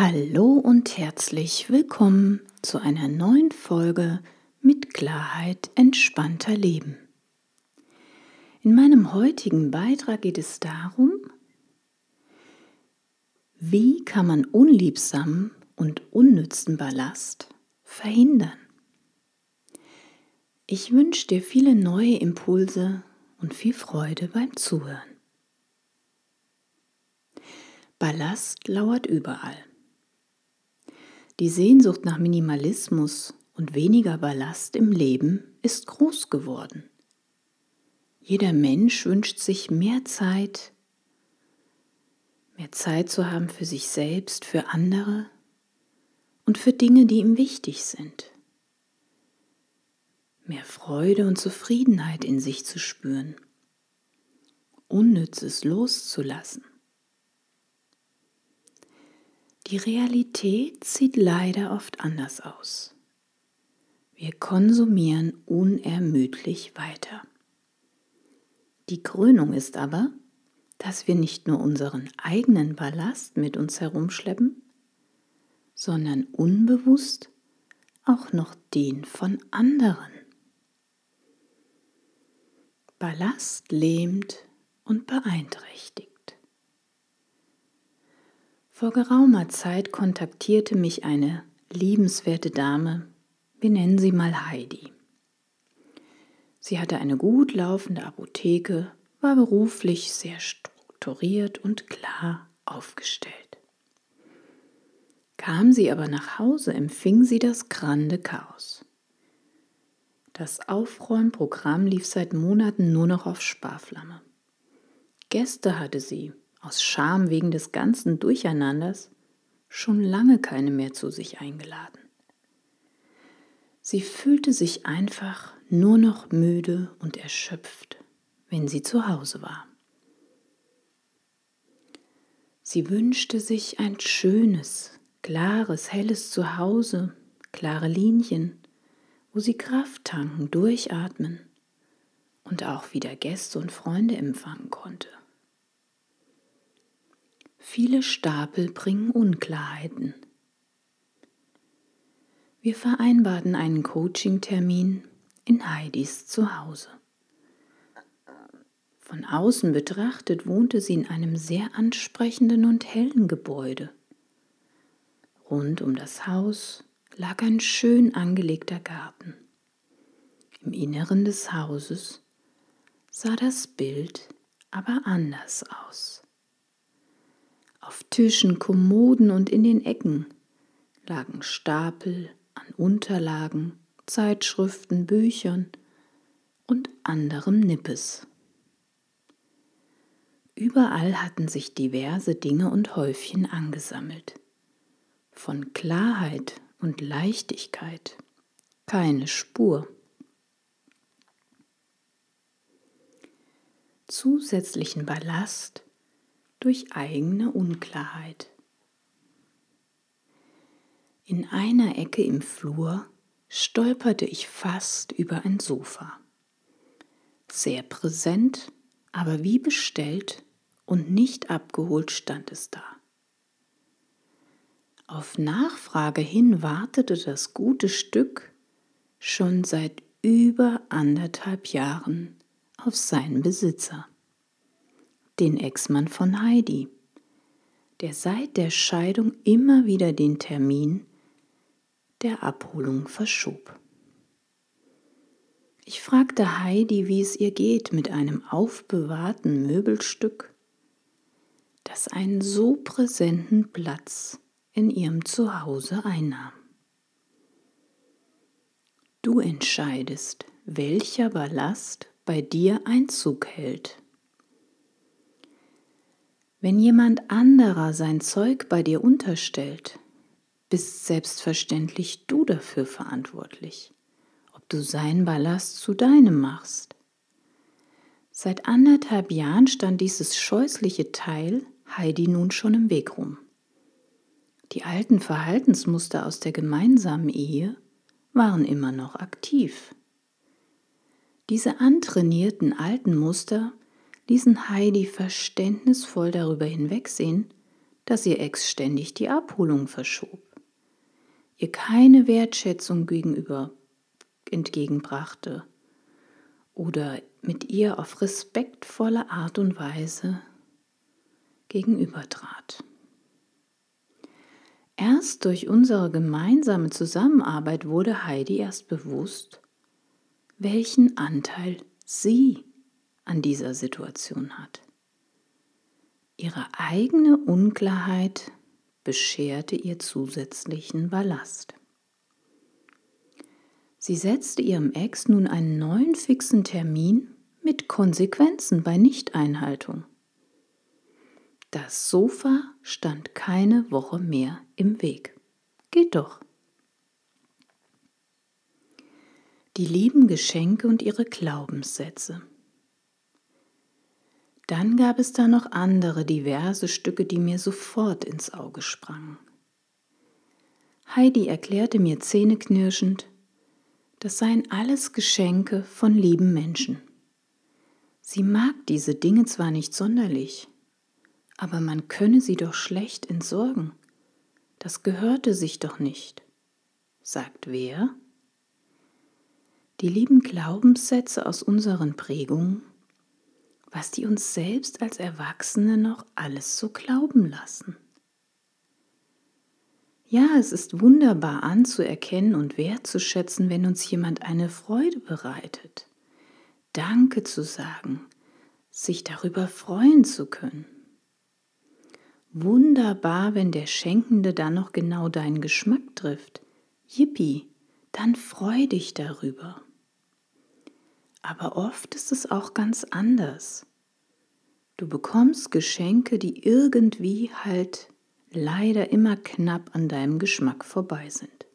[0.00, 4.20] Hallo und herzlich willkommen zu einer neuen Folge
[4.60, 6.96] mit Klarheit entspannter Leben.
[8.62, 11.10] In meinem heutigen Beitrag geht es darum,
[13.58, 17.48] wie kann man unliebsamen und unnützen Ballast
[17.82, 18.52] verhindern.
[20.68, 23.02] Ich wünsche dir viele neue Impulse
[23.38, 25.16] und viel Freude beim Zuhören.
[27.98, 29.56] Ballast lauert überall.
[31.40, 36.90] Die Sehnsucht nach Minimalismus und weniger Ballast im Leben ist groß geworden.
[38.20, 40.72] Jeder Mensch wünscht sich mehr Zeit,
[42.56, 45.30] mehr Zeit zu haben für sich selbst, für andere
[46.44, 48.32] und für Dinge, die ihm wichtig sind.
[50.44, 53.36] Mehr Freude und Zufriedenheit in sich zu spüren.
[54.88, 56.64] Unnützes loszulassen.
[59.70, 62.94] Die Realität sieht leider oft anders aus.
[64.14, 67.20] Wir konsumieren unermüdlich weiter.
[68.88, 70.10] Die Krönung ist aber,
[70.78, 74.62] dass wir nicht nur unseren eigenen Ballast mit uns herumschleppen,
[75.74, 77.28] sondern unbewusst
[78.06, 80.12] auch noch den von anderen.
[82.98, 84.46] Ballast lähmt
[84.84, 86.17] und beeinträchtigt.
[88.78, 93.08] Vor geraumer Zeit kontaktierte mich eine liebenswerte Dame,
[93.60, 94.92] wir nennen sie mal Heidi.
[96.60, 103.58] Sie hatte eine gut laufende Apotheke, war beruflich sehr strukturiert und klar aufgestellt.
[105.38, 108.84] Kam sie aber nach Hause, empfing sie das grande Chaos.
[110.34, 114.22] Das Aufräumprogramm lief seit Monaten nur noch auf Sparflamme.
[115.30, 119.10] Gäste hatte sie, aus Scham wegen des ganzen Durcheinanders
[119.68, 121.98] schon lange keine mehr zu sich eingeladen.
[123.80, 128.02] Sie fühlte sich einfach nur noch müde und erschöpft,
[128.48, 129.66] wenn sie zu Hause war.
[132.62, 137.14] Sie wünschte sich ein schönes, klares, helles Zuhause,
[137.50, 138.58] klare Linien,
[139.32, 141.40] wo sie Kraft tanken, durchatmen
[142.44, 145.08] und auch wieder Gäste und Freunde empfangen konnte.
[147.58, 150.14] Viele Stapel bringen Unklarheiten.
[152.60, 155.04] Wir vereinbarten einen Coaching-Termin
[155.44, 156.88] in Heidis Zuhause.
[158.98, 163.90] Von außen betrachtet wohnte sie in einem sehr ansprechenden und hellen Gebäude.
[165.50, 166.84] Rund um das Haus
[167.16, 169.34] lag ein schön angelegter Garten.
[170.60, 172.22] Im Inneren des Hauses
[173.10, 174.28] sah das Bild
[174.70, 176.22] aber anders aus.
[177.88, 180.26] Auf Tischen, Kommoden und in den Ecken
[181.06, 185.70] lagen Stapel an Unterlagen, Zeitschriften, Büchern
[186.66, 188.26] und anderem Nippes.
[190.54, 194.34] Überall hatten sich diverse Dinge und Häufchen angesammelt.
[195.32, 198.18] Von Klarheit und Leichtigkeit
[198.84, 199.88] keine Spur.
[204.08, 205.87] Zusätzlichen Ballast
[206.60, 208.50] durch eigene Unklarheit.
[211.24, 213.06] In einer Ecke im Flur
[213.48, 216.18] stolperte ich fast über ein Sofa.
[217.50, 218.72] Sehr präsent,
[219.12, 220.42] aber wie bestellt
[220.84, 222.82] und nicht abgeholt stand es da.
[225.06, 228.52] Auf Nachfrage hin wartete das gute Stück
[229.18, 232.36] schon seit über anderthalb Jahren
[232.76, 234.07] auf seinen Besitzer
[235.40, 236.88] den Ex-Mann von Heidi,
[238.00, 241.06] der seit der Scheidung immer wieder den Termin
[242.22, 243.78] der Abholung verschob.
[245.84, 250.52] Ich fragte Heidi, wie es ihr geht mit einem aufbewahrten Möbelstück,
[251.84, 254.38] das einen so präsenten Platz
[254.72, 256.52] in ihrem Zuhause einnahm.
[259.22, 264.02] Du entscheidest, welcher Ballast bei dir Einzug hält.
[266.60, 270.00] Wenn jemand anderer sein Zeug bei dir unterstellt,
[270.68, 273.94] bist selbstverständlich du dafür verantwortlich,
[274.52, 276.96] ob du seinen Ballast zu deinem machst.
[278.32, 281.64] Seit anderthalb Jahren stand dieses scheußliche Teil
[281.96, 283.38] Heidi nun schon im Weg rum.
[284.72, 287.76] Die alten Verhaltensmuster aus der gemeinsamen Ehe
[288.32, 289.94] waren immer noch aktiv.
[291.50, 293.72] Diese antrainierten alten Muster
[294.28, 297.52] ließen Heidi verständnisvoll darüber hinwegsehen,
[298.04, 300.42] dass ihr Ex ständig die Abholung verschob,
[301.56, 303.72] ihr keine Wertschätzung gegenüber
[304.50, 305.64] entgegenbrachte
[306.74, 310.40] oder mit ihr auf respektvolle Art und Weise
[311.68, 312.84] gegenübertrat.
[314.96, 319.60] Erst durch unsere gemeinsame Zusammenarbeit wurde Heidi erst bewusst,
[320.58, 322.64] welchen Anteil sie
[323.28, 324.80] an dieser Situation hat.
[326.36, 328.52] Ihre eigene Unklarheit
[329.04, 331.74] bescherte ihr zusätzlichen Ballast.
[333.98, 340.04] Sie setzte ihrem Ex nun einen neuen fixen Termin mit Konsequenzen bei Nichteinhaltung.
[341.70, 345.38] Das Sofa stand keine Woche mehr im Weg.
[345.90, 346.40] Geht doch.
[349.76, 352.42] Die lieben Geschenke und ihre Glaubenssätze.
[354.68, 359.38] Dann gab es da noch andere diverse Stücke, die mir sofort ins Auge sprangen.
[361.16, 363.26] Heidi erklärte mir zähneknirschend,
[364.20, 367.00] das seien alles Geschenke von lieben Menschen.
[368.20, 370.68] Sie mag diese Dinge zwar nicht sonderlich,
[371.56, 373.92] aber man könne sie doch schlecht entsorgen.
[374.78, 376.42] Das gehörte sich doch nicht.
[377.22, 378.14] Sagt wer?
[380.02, 382.82] Die lieben Glaubenssätze aus unseren Prägungen,
[383.90, 387.96] was die uns selbst als Erwachsene noch alles so glauben lassen.
[390.30, 396.06] Ja, es ist wunderbar anzuerkennen und wertzuschätzen, wenn uns jemand eine Freude bereitet.
[396.92, 398.26] Danke zu sagen,
[398.90, 400.84] sich darüber freuen zu können.
[402.52, 406.60] Wunderbar, wenn der Schenkende dann noch genau deinen Geschmack trifft.
[407.06, 407.70] Yippie,
[408.12, 409.82] dann freu dich darüber.
[411.48, 413.86] Aber oft ist es auch ganz anders.
[414.98, 418.12] Du bekommst Geschenke, die irgendwie halt
[418.50, 421.66] leider immer knapp an deinem Geschmack vorbei sind.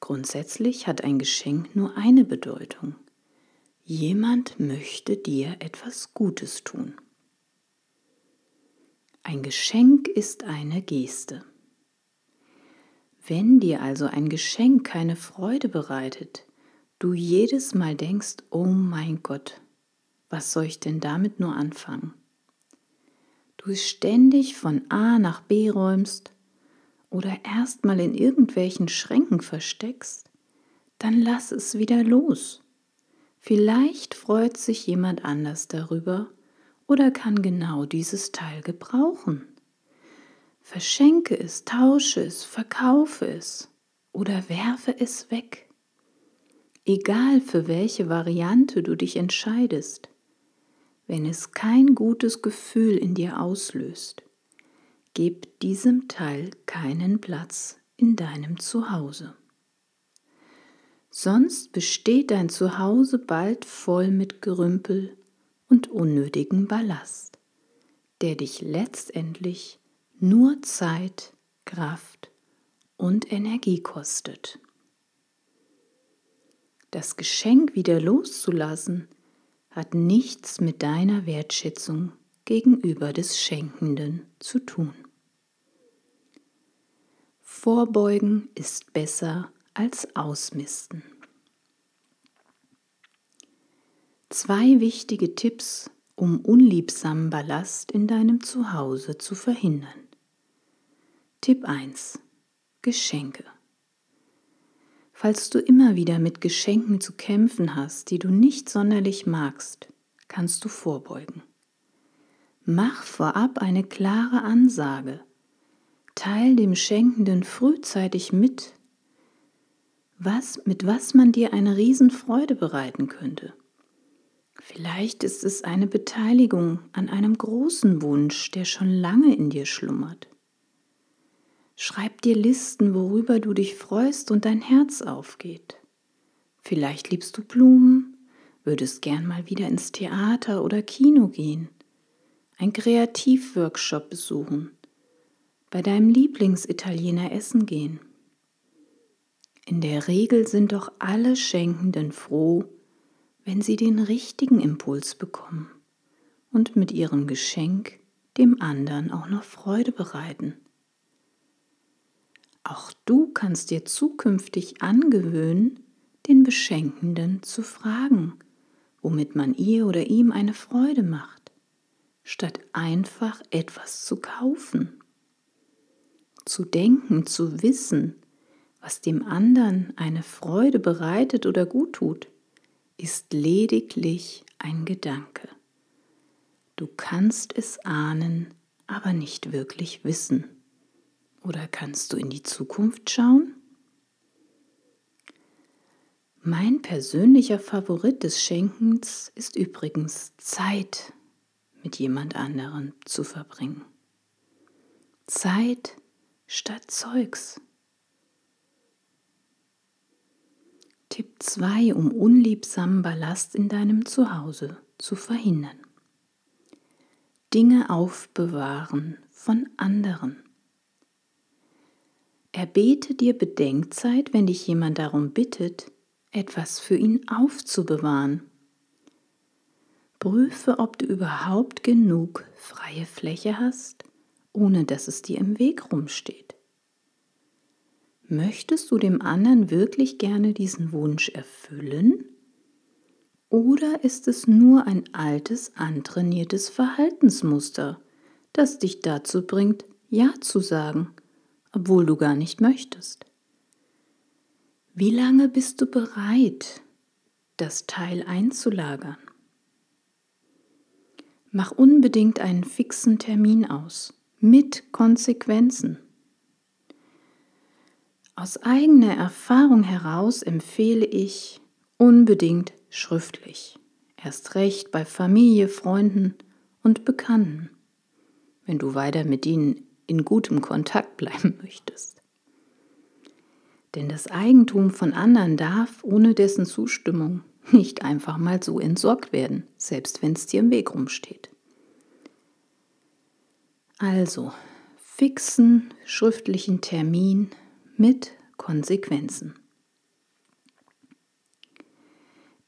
[0.00, 2.94] Grundsätzlich hat ein Geschenk nur eine Bedeutung.
[3.82, 6.94] Jemand möchte dir etwas Gutes tun.
[9.22, 11.44] Ein Geschenk ist eine Geste.
[13.26, 16.46] Wenn dir also ein Geschenk keine Freude bereitet,
[17.04, 19.60] du jedes Mal denkst, oh mein Gott,
[20.30, 22.14] was soll ich denn damit nur anfangen?
[23.58, 26.32] Du ständig von A nach B räumst
[27.10, 30.30] oder erstmal in irgendwelchen Schränken versteckst,
[30.96, 32.62] dann lass es wieder los.
[33.38, 36.30] Vielleicht freut sich jemand anders darüber
[36.86, 39.46] oder kann genau dieses Teil gebrauchen.
[40.62, 43.68] Verschenke es, tausche es, verkaufe es
[44.12, 45.68] oder werfe es weg.
[46.86, 50.10] Egal für welche Variante du dich entscheidest,
[51.06, 54.22] wenn es kein gutes Gefühl in dir auslöst,
[55.14, 59.34] gib diesem Teil keinen Platz in deinem Zuhause.
[61.08, 65.16] Sonst besteht dein Zuhause bald voll mit Gerümpel
[65.70, 67.38] und unnötigen Ballast,
[68.20, 69.80] der dich letztendlich
[70.18, 71.32] nur Zeit,
[71.64, 72.30] Kraft
[72.98, 74.58] und Energie kostet.
[76.94, 79.08] Das Geschenk wieder loszulassen
[79.68, 82.12] hat nichts mit deiner Wertschätzung
[82.44, 84.94] gegenüber des Schenkenden zu tun.
[87.40, 91.02] Vorbeugen ist besser als ausmisten.
[94.28, 100.06] Zwei wichtige Tipps, um unliebsamen Ballast in deinem Zuhause zu verhindern.
[101.40, 102.20] Tipp 1.
[102.82, 103.44] Geschenke.
[105.24, 109.88] Falls du immer wieder mit Geschenken zu kämpfen hast, die du nicht sonderlich magst,
[110.28, 111.42] kannst du vorbeugen.
[112.66, 115.20] Mach vorab eine klare Ansage.
[116.14, 118.74] Teil dem Schenkenden frühzeitig mit,
[120.18, 123.54] was, mit was man dir eine Riesenfreude bereiten könnte.
[124.60, 130.28] Vielleicht ist es eine Beteiligung an einem großen Wunsch, der schon lange in dir schlummert.
[131.76, 135.76] Schreib dir Listen, worüber du dich freust und dein Herz aufgeht.
[136.62, 138.16] Vielleicht liebst du Blumen,
[138.62, 141.68] würdest gern mal wieder ins Theater oder Kino gehen,
[142.58, 144.70] ein Kreativworkshop besuchen,
[145.70, 147.98] bei deinem Lieblingsitaliener essen gehen.
[149.66, 152.64] In der Regel sind doch alle Schenkenden froh,
[153.44, 155.70] wenn sie den richtigen Impuls bekommen
[156.52, 157.98] und mit ihrem Geschenk
[158.38, 160.54] dem anderen auch noch Freude bereiten.
[162.64, 165.80] Auch du kannst dir zukünftig angewöhnen,
[166.26, 168.38] den Beschenkenden zu fragen,
[169.02, 171.44] womit man ihr oder ihm eine Freude macht.
[172.24, 174.98] statt einfach etwas zu kaufen.
[176.46, 178.16] Zu denken, zu wissen,
[178.80, 182.28] was dem anderen eine Freude bereitet oder gut tut,
[182.96, 185.48] ist lediglich ein Gedanke.
[186.76, 188.48] Du kannst es ahnen,
[188.86, 190.53] aber nicht wirklich wissen.
[191.44, 193.54] Oder kannst du in die Zukunft schauen?
[196.40, 201.12] Mein persönlicher Favorit des Schenkens ist übrigens Zeit
[201.82, 203.84] mit jemand anderem zu verbringen.
[205.26, 205.96] Zeit
[206.46, 207.60] statt Zeugs.
[211.10, 215.78] Tipp 2, um unliebsamen Ballast in deinem Zuhause zu verhindern.
[217.52, 220.43] Dinge aufbewahren von anderen.
[222.56, 225.90] Erbete dir Bedenkzeit, wenn dich jemand darum bittet,
[226.30, 228.44] etwas für ihn aufzubewahren.
[230.20, 234.04] Prüfe, ob du überhaupt genug freie Fläche hast,
[234.52, 236.54] ohne dass es dir im Weg rumsteht.
[238.28, 242.24] Möchtest du dem anderen wirklich gerne diesen Wunsch erfüllen?
[243.48, 248.00] Oder ist es nur ein altes, antrainiertes Verhaltensmuster,
[248.52, 251.10] das dich dazu bringt, Ja zu sagen,
[251.74, 253.26] obwohl du gar nicht möchtest?
[254.94, 256.82] Wie lange bist du bereit,
[257.56, 259.16] das Teil einzulagern?
[261.50, 265.98] Mach unbedingt einen fixen Termin aus, mit Konsequenzen.
[268.36, 271.60] Aus eigener Erfahrung heraus empfehle ich
[271.96, 273.78] unbedingt schriftlich,
[274.16, 276.34] erst recht bei Familie, Freunden
[276.82, 277.70] und Bekannten,
[278.66, 282.22] wenn du weiter mit ihnen in gutem Kontakt bleiben möchtest.
[283.94, 289.66] Denn das Eigentum von anderen darf ohne dessen Zustimmung nicht einfach mal so entsorgt werden,
[289.76, 291.50] selbst wenn es dir im Weg rumsteht.
[293.98, 294.52] Also,
[294.96, 297.50] fixen schriftlichen Termin
[297.96, 299.54] mit Konsequenzen.